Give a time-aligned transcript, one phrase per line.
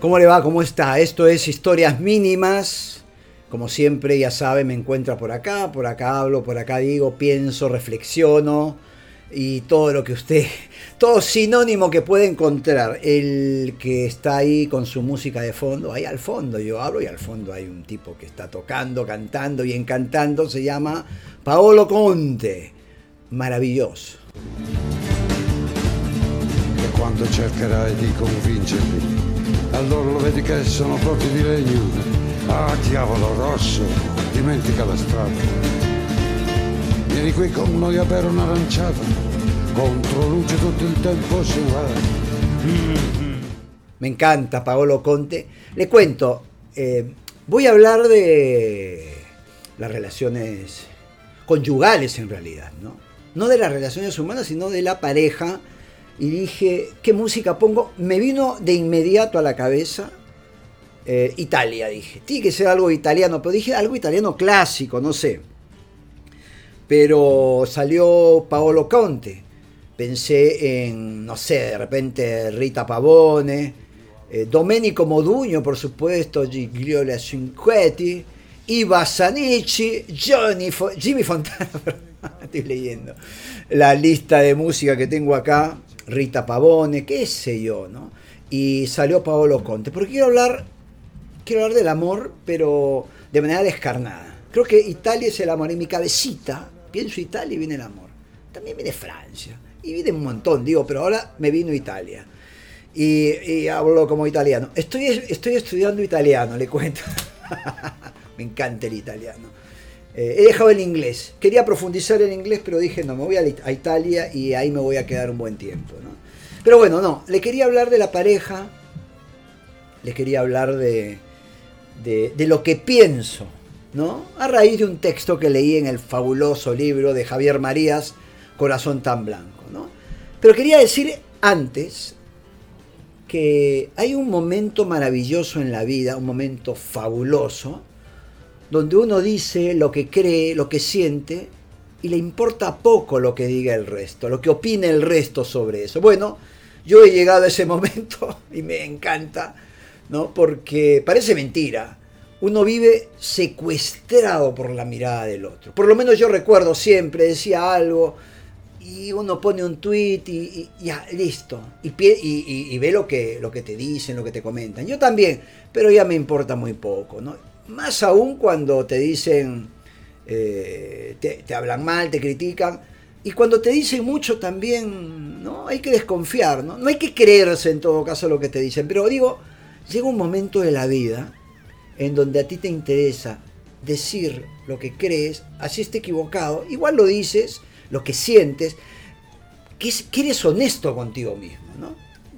[0.00, 0.42] ¿Cómo le va?
[0.42, 0.98] ¿Cómo está?
[0.98, 3.04] Esto es Historias Mínimas.
[3.50, 7.68] Como siempre, ya sabe, me encuentra por acá, por acá hablo, por acá digo, pienso,
[7.68, 8.78] reflexiono
[9.30, 10.46] y todo lo que usted,
[10.98, 12.98] todo sinónimo que puede encontrar.
[13.02, 17.06] El que está ahí con su música de fondo, ahí al fondo yo hablo y
[17.06, 21.04] al fondo hay un tipo que está tocando, cantando y encantando, se llama
[21.44, 22.72] Paolo Conte.
[23.32, 24.16] Maravilloso.
[26.78, 29.19] E quando cercherai di convincerli,
[29.80, 31.80] allora lo vedi che sono proprio di legno.
[32.48, 33.82] Ah, diavolo rosso,
[34.32, 35.30] dimentica la strada.
[37.06, 39.00] Vieni qui con noi a bere un'aranciata,
[39.72, 41.84] contro luce tutto il tempo si va.
[43.98, 45.46] Me encanta Paolo Conte.
[45.74, 46.42] Le cuento,
[46.74, 47.14] eh,
[47.46, 49.14] voy a hablar de
[49.78, 50.88] las relaciones
[51.46, 52.98] conyugales en realidad, ¿no?
[53.34, 55.60] No de las relaciones humanas, sino de la pareja.
[56.20, 57.92] Y dije, ¿qué música pongo?
[57.96, 60.10] Me vino de inmediato a la cabeza
[61.06, 62.20] eh, Italia, dije.
[62.24, 65.40] Tiene que ser algo italiano, pero dije algo italiano clásico, no sé.
[66.86, 69.42] Pero salió Paolo Conte.
[69.96, 73.74] Pensé en, no sé, de repente Rita Pavone,
[74.30, 78.24] eh, Domenico Modugno, por supuesto, Gigliola Cinquetti,
[78.66, 81.68] Iva Sanici, Johnny Jimmy Fontana,
[82.42, 83.14] estoy leyendo
[83.70, 85.76] la lista de música que tengo acá,
[86.10, 88.10] Rita Pavone, qué sé yo, ¿no?
[88.50, 90.64] Y salió Paolo Conte, porque quiero hablar,
[91.44, 94.38] quiero hablar del amor, pero de manera descarnada.
[94.50, 98.10] Creo que Italia es el amor, en mi cabecita pienso Italia y viene el amor.
[98.52, 102.26] También viene Francia, y viene un montón, digo, pero ahora me vino Italia.
[102.92, 104.70] Y, hablo como italiano.
[104.74, 107.02] Estoy, estoy estudiando italiano, le cuento.
[108.36, 109.48] me encanta el italiano.
[110.14, 111.34] Eh, he dejado el inglés.
[111.40, 114.96] Quería profundizar en inglés, pero dije, no, me voy a, Italia y ahí me voy
[114.96, 115.94] a quedar un buen tiempo.
[116.02, 116.10] ¿no?
[116.64, 118.68] Pero bueno, no, le quería hablar de la pareja,
[120.02, 121.18] le quería hablar de,
[122.02, 123.46] de, de lo que pienso,
[123.92, 124.24] ¿no?
[124.38, 128.14] A raíz de un texto que leí en el fabuloso libro de Javier Marías,
[128.56, 129.88] Corazón tan blanco, ¿no?
[130.40, 132.14] Pero quería decir antes
[133.26, 137.82] que hay un momento maravilloso en la vida, un momento fabuloso,
[138.70, 141.48] donde uno dice lo que cree, lo que siente,
[142.02, 145.84] y le importa poco lo que diga el resto, lo que opine el resto sobre
[145.84, 146.00] eso.
[146.00, 146.38] Bueno,
[146.86, 149.54] yo he llegado a ese momento y me encanta,
[150.08, 150.32] ¿no?
[150.32, 151.98] Porque parece mentira.
[152.42, 155.74] Uno vive secuestrado por la mirada del otro.
[155.74, 158.16] Por lo menos yo recuerdo siempre, decía algo,
[158.80, 161.60] y uno pone un tweet y, ya, listo.
[161.82, 164.86] Y- y ve lo que, lo que te dicen, lo que te comentan.
[164.86, 167.36] Yo también, pero ya me importa muy poco, ¿no?
[167.70, 169.68] Más aún cuando te dicen,
[170.26, 172.80] eh, te, hablan mal, te critican.
[173.22, 175.68] Y cuando te dicen mucho también, ¿no?
[175.68, 176.78] Hay que desconfiar, ¿no?
[176.78, 178.88] No hay que creerse en todo caso lo que te dicen.
[178.88, 179.38] Pero digo,
[179.90, 181.32] llega un momento de la vida
[181.96, 183.38] en donde a ti te interesa
[183.84, 187.60] decir lo que crees, así esté equivocado, igual lo dices,
[187.90, 188.76] lo que sientes,
[189.78, 191.94] que, que eres honesto contigo mismo, ¿no?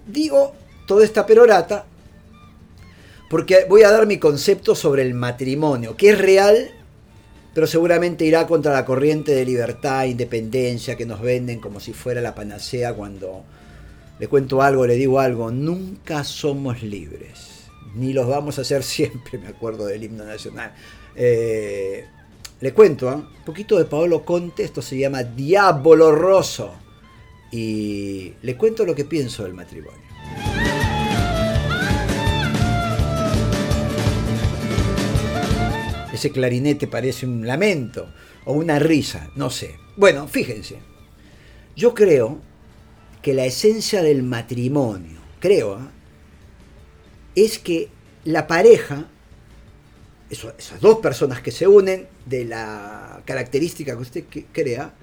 [0.06, 0.54] Digo
[0.87, 1.87] toda esta perorata
[3.32, 6.70] porque voy a dar mi concepto sobre el matrimonio, que es real,
[7.54, 12.20] pero seguramente irá contra la corriente de libertad, independencia que nos venden como si fuera
[12.20, 13.43] la panacea cuando
[14.19, 19.38] le cuento algo, le digo algo, nunca somos libres, ni los vamos a hacer siempre,
[19.38, 20.75] me acuerdo del himno nacional.
[21.16, 22.04] Eh,
[22.60, 23.14] le cuento ¿ah?
[23.14, 26.70] un poquito de Paolo Conte, esto se llama Diablo Rosso,
[27.50, 30.12] y le cuento lo que pienso del matrimonio.
[36.22, 38.06] Ese clarinete parece un lamento
[38.44, 39.75] o una risa, no sé.
[39.97, 40.77] Bueno, fíjense,
[41.75, 42.38] yo creo
[43.22, 45.91] que la esencia del matrimonio, creo, ¿ah?
[47.34, 47.88] es que
[48.22, 49.09] la pareja,
[50.31, 54.94] esas dos personas que se unen de la característica que usted crea,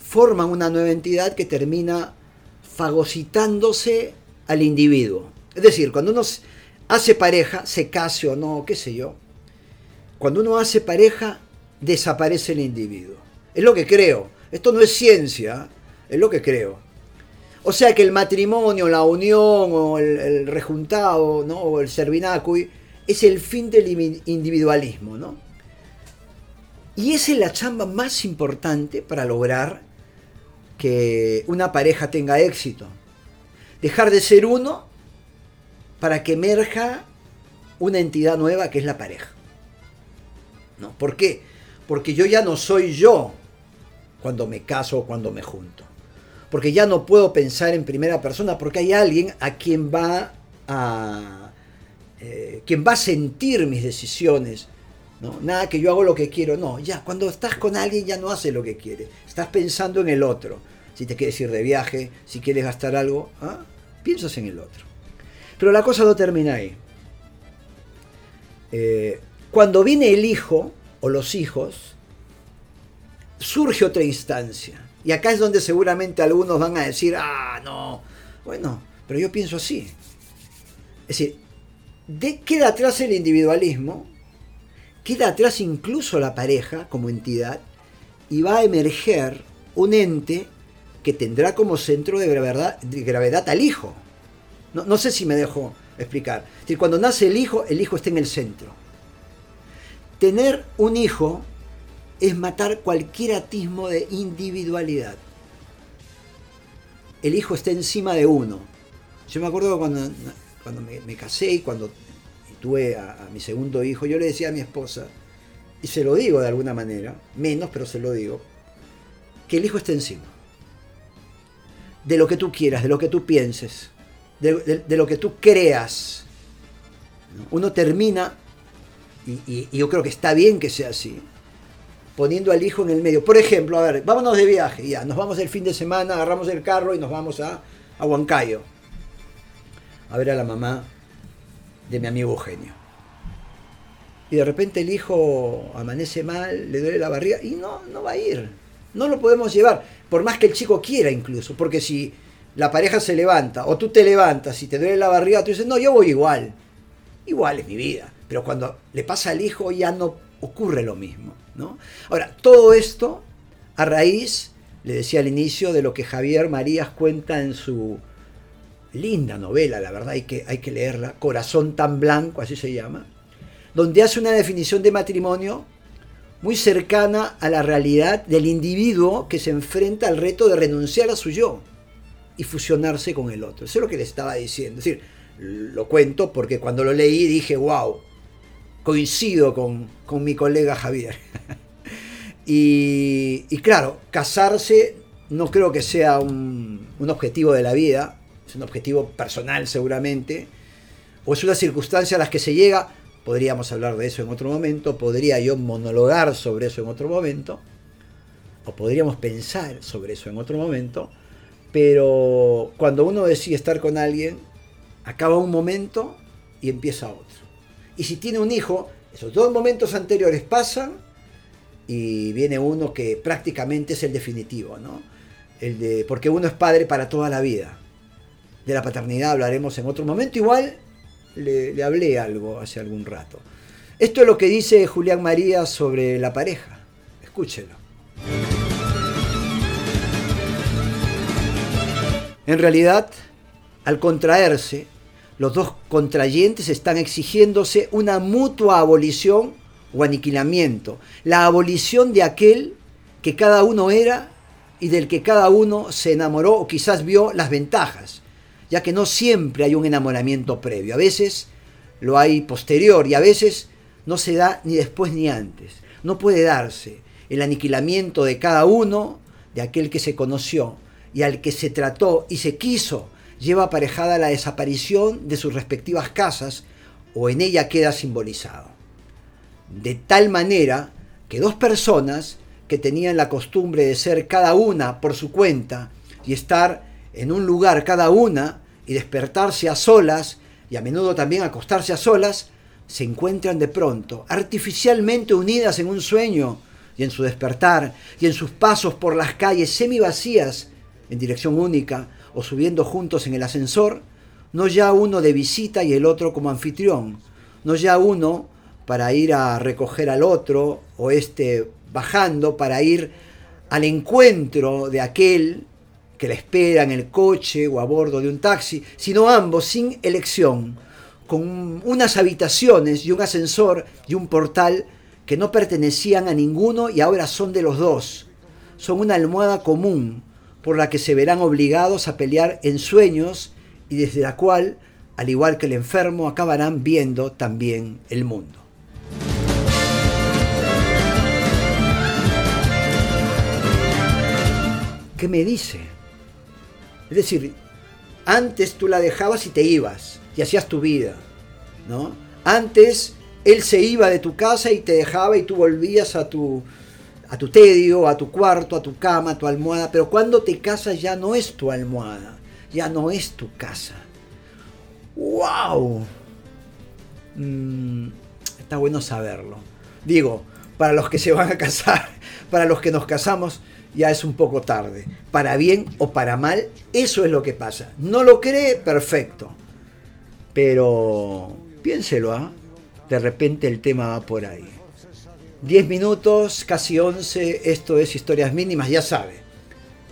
[0.00, 2.12] forman una nueva entidad que termina
[2.74, 4.14] fagocitándose
[4.48, 5.30] al individuo.
[5.54, 6.22] Es decir, cuando uno
[6.88, 9.14] hace pareja, se case o no, qué sé yo,
[10.18, 11.40] cuando uno hace pareja,
[11.80, 13.16] desaparece el individuo.
[13.54, 14.30] Es lo que creo.
[14.50, 15.68] Esto no es ciencia,
[16.08, 16.78] es lo que creo.
[17.62, 21.58] O sea que el matrimonio, la unión o el, rejuntado, ¿no?
[21.58, 22.70] o el servinacui,
[23.06, 23.88] es el fin del
[24.24, 25.36] individualismo, ¿no?
[26.96, 29.82] Y esa es la chamba más importante para lograr
[30.78, 32.86] que una pareja tenga éxito.
[33.82, 34.86] Dejar de ser uno
[36.00, 37.04] para que emerja
[37.78, 39.35] una entidad nueva que es la pareja.
[40.78, 40.92] ¿No?
[40.92, 41.42] ¿Por qué?
[41.86, 43.32] Porque yo ya no soy yo
[44.22, 45.84] cuando me caso o cuando me junto.
[46.50, 50.32] Porque ya no puedo pensar en primera persona porque hay alguien a quien va
[50.68, 51.46] a
[52.20, 54.68] eh, quien va a sentir mis decisiones.
[55.20, 55.38] ¿no?
[55.42, 58.30] Nada que yo hago lo que quiero, no, ya, cuando estás con alguien ya no
[58.30, 60.58] haces lo que quieres, estás pensando en el otro.
[60.94, 63.58] Si te quieres ir de viaje, si quieres gastar algo, ¿ah?
[64.02, 64.84] piensas en el otro.
[65.58, 66.74] Pero la cosa no termina ahí.
[68.72, 69.20] Eh,
[69.56, 70.70] cuando viene el hijo
[71.00, 71.94] o los hijos,
[73.38, 74.78] surge otra instancia.
[75.02, 78.02] Y acá es donde seguramente algunos van a decir, ah, no,
[78.44, 79.88] bueno, pero yo pienso así.
[81.08, 81.38] Es decir,
[82.06, 84.06] de, queda atrás el individualismo,
[85.02, 87.58] queda atrás incluso la pareja como entidad,
[88.28, 89.42] y va a emerger
[89.74, 90.48] un ente
[91.02, 93.94] que tendrá como centro de gravedad, de al hijo.
[94.74, 96.44] No, no, sé si me dejo explicar.
[96.56, 98.84] Es decir, cuando nace el hijo, el hijo está en el centro.
[100.18, 101.42] Tener un hijo
[102.20, 105.16] es matar cualquier atismo de individualidad.
[107.22, 108.60] El hijo está encima de uno.
[109.28, 110.08] Yo me acuerdo cuando,
[110.62, 111.90] cuando me, casé y cuando
[112.60, 115.06] tuve a, mi segundo hijo, yo le decía a mi esposa,
[115.82, 118.40] y se lo digo de alguna manera, menos, pero se lo digo,
[119.48, 120.24] que el hijo está encima.
[122.04, 123.90] De lo que tú quieras, de lo que tú pienses,
[124.40, 126.24] de, de, de lo que tú creas.
[127.50, 128.34] Uno termina,
[129.26, 131.20] y, yo creo que está bien que sea así,
[132.16, 133.24] poniendo al hijo en el medio.
[133.24, 136.48] Por ejemplo, a ver, vámonos de viaje, ya, nos vamos el fin de semana, agarramos
[136.48, 137.60] el carro y nos vamos a,
[137.98, 138.62] a Huancayo.
[140.10, 140.84] A ver a la mamá
[141.90, 142.72] de mi amigo Eugenio.
[144.30, 148.12] Y de repente el hijo amanece mal, le duele la barriga y no, no va
[148.12, 148.48] a ir.
[148.94, 152.12] No lo podemos llevar, por más que el chico quiera incluso, porque si
[152.56, 155.66] la pareja se levanta o tú te levantas y te duele la barriga, tú dices,
[155.66, 156.54] no, yo voy igual.
[157.26, 158.12] Igual es mi vida.
[158.28, 161.34] Pero cuando le pasa al hijo ya no ocurre lo mismo.
[161.54, 161.78] ¿no?
[162.10, 163.22] Ahora, todo esto
[163.76, 164.52] a raíz,
[164.84, 167.98] le decía al inicio, de lo que Javier Marías cuenta en su
[168.92, 173.06] linda novela, la verdad hay que, hay que leerla, Corazón tan blanco, así se llama,
[173.74, 175.66] donde hace una definición de matrimonio
[176.40, 181.16] muy cercana a la realidad del individuo que se enfrenta al reto de renunciar a
[181.16, 181.60] su yo
[182.36, 183.66] y fusionarse con el otro.
[183.66, 184.78] Eso es lo que le estaba diciendo.
[184.78, 185.02] Es decir,
[185.38, 188.00] lo cuento porque cuando lo leí dije, wow,
[188.86, 191.16] coincido con, con mi colega Javier.
[192.46, 194.94] y, claro, casarse
[195.28, 200.46] no creo que sea un, un, objetivo de la vida, es un objetivo personal seguramente,
[201.24, 202.94] o es una circunstancia a las que se llega,
[203.24, 207.58] podríamos hablar de eso en otro momento, podría yo monologar sobre eso en otro momento,
[208.66, 211.10] o podríamos pensar sobre eso en otro momento,
[211.72, 214.38] pero cuando uno decide estar con alguien,
[215.02, 216.16] acaba un momento
[216.60, 217.45] y empieza otro.
[217.96, 220.92] Y si tiene un hijo, esos dos momentos anteriores pasan
[221.86, 225.00] y viene uno que prácticamente es el definitivo, ¿no?
[225.60, 227.78] El de, porque uno es padre para toda la vida.
[228.66, 230.38] De la paternidad hablaremos en otro momento.
[230.38, 230.76] Igual
[231.36, 233.38] le, le hablé algo hace algún rato.
[233.98, 236.80] Esto es lo que dice Julián María sobre la pareja.
[237.22, 237.74] Escúchelo.
[242.46, 243.10] En realidad,
[243.84, 244.86] al contraerse,
[245.38, 249.54] los dos contrayentes están exigiéndose una mutua abolición
[249.92, 252.74] o aniquilamiento, la abolición de aquel
[253.22, 254.30] que cada uno era
[254.80, 258.22] y del que cada uno se enamoró o quizás vio las ventajas,
[258.70, 261.48] ya que no siempre hay un enamoramiento previo, a veces
[262.00, 263.68] lo hay posterior y a veces
[264.04, 265.74] no se da ni después ni antes.
[266.02, 269.18] No puede darse el aniquilamiento de cada uno
[269.54, 270.76] de aquel que se conoció
[271.14, 276.10] y al que se trató y se quiso lleva aparejada la desaparición de sus respectivas
[276.10, 276.64] casas
[277.14, 278.68] o en ella queda simbolizado.
[279.68, 280.90] De tal manera
[281.28, 282.38] que dos personas
[282.68, 285.90] que tenían la costumbre de ser cada una por su cuenta
[286.24, 290.38] y estar en un lugar cada una y despertarse a solas
[290.70, 292.50] y a menudo también acostarse a solas,
[292.86, 296.60] se encuentran de pronto artificialmente unidas en un sueño
[296.96, 300.68] y en su despertar y en sus pasos por las calles semi vacías
[301.10, 304.02] en dirección única o subiendo juntos en el ascensor,
[304.52, 307.18] no ya uno de visita y el otro como anfitrión,
[307.64, 308.46] no ya uno
[308.84, 313.10] para ir a recoger al otro o este bajando para ir
[313.70, 315.64] al encuentro de aquel
[316.18, 319.98] que la espera en el coche o a bordo de un taxi, sino ambos sin
[320.02, 320.76] elección,
[321.26, 324.84] con unas habitaciones y un ascensor y un portal
[325.24, 328.28] que no pertenecían a ninguno y ahora son de los dos.
[328.76, 330.22] Son una almohada común,
[330.66, 333.52] por la que se verán obligados a pelear en sueños
[333.88, 334.78] y desde la cual,
[335.16, 338.58] al igual que el enfermo, acabarán viendo también el mundo.
[345.16, 345.78] ¿Qué me dice?
[347.10, 347.54] Es decir,
[348.24, 351.14] antes tú la dejabas y te ibas y hacías tu vida.
[351.88, 352.10] ¿no?
[352.42, 356.64] Antes él se iba de tu casa y te dejaba y tú volvías a tu,
[357.28, 360.58] a tu tedio, a tu cuarto, a tu cama, a tu almohada, pero cuando te
[360.58, 362.36] casas ya no es tu almohada,
[362.72, 363.94] ya no es tu casa.
[365.14, 366.04] ¡Wow!
[367.36, 368.08] Mm,
[368.58, 369.56] está bueno saberlo.
[370.04, 370.42] Digo,
[370.78, 372.08] para los que se van a casar,
[372.50, 373.60] para los que nos casamos,
[373.94, 375.06] ya es un poco tarde.
[375.30, 377.92] Para bien o para mal, eso es lo que pasa.
[377.98, 379.50] No lo cree, perfecto.
[380.52, 382.52] Pero piénselo, ¿ah?
[383.08, 384.75] de repente el tema va por ahí.
[385.66, 389.32] 10 minutos, casi 11, esto es historias mínimas, ya sabe.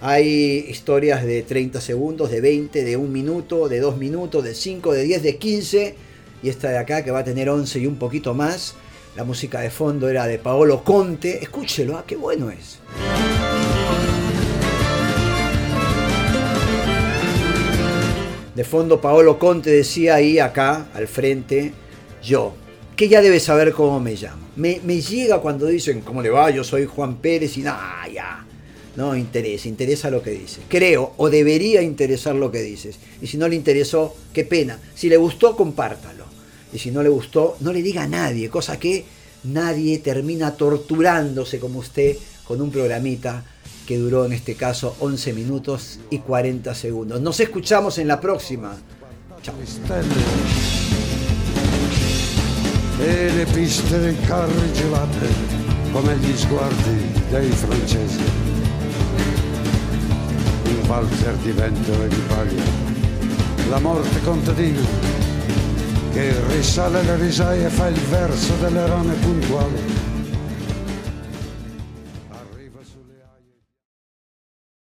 [0.00, 4.92] Hay historias de 30 segundos, de 20, de 1 minuto, de 2 minutos, de 5,
[4.92, 5.94] de 10, de 15.
[6.42, 8.74] Y esta de acá que va a tener 11 y un poquito más.
[9.14, 11.40] La música de fondo era de Paolo Conte.
[11.40, 12.04] Escúchelo, ¿ah?
[12.04, 12.80] qué bueno es.
[18.56, 21.72] De fondo Paolo Conte decía ahí acá, al frente,
[22.20, 22.54] yo,
[22.96, 24.42] que ya debe saber cómo me llamo.
[24.56, 26.50] Me, llega cuando dicen, ¿cómo le va?
[26.50, 28.44] Yo soy Juan Pérez y nada, ya.
[28.96, 30.60] No interesa, interesa lo que dices.
[30.68, 32.96] Creo, o debería interesar lo que dices.
[33.20, 34.78] Y si no le interesó, qué pena.
[34.94, 36.24] Si le gustó, compártalo.
[36.72, 39.04] Y si no le gustó, no le diga a nadie, cosa que
[39.44, 43.44] nadie termina torturándose como usted con un programita
[43.86, 47.20] que duró en este caso 11 minutos y 40 segundos.
[47.20, 48.76] Nos escuchamos en la próxima.
[49.42, 49.54] Chao.
[53.34, 53.98] Le piste
[54.72, 55.28] gelate
[55.90, 58.22] come gli sguardi dei francesi.
[60.66, 62.62] Un valzer di vento e di paglia,
[63.70, 64.80] la morte contadina
[66.12, 69.82] che risale le risaie e fa il verso delle rane puntuali.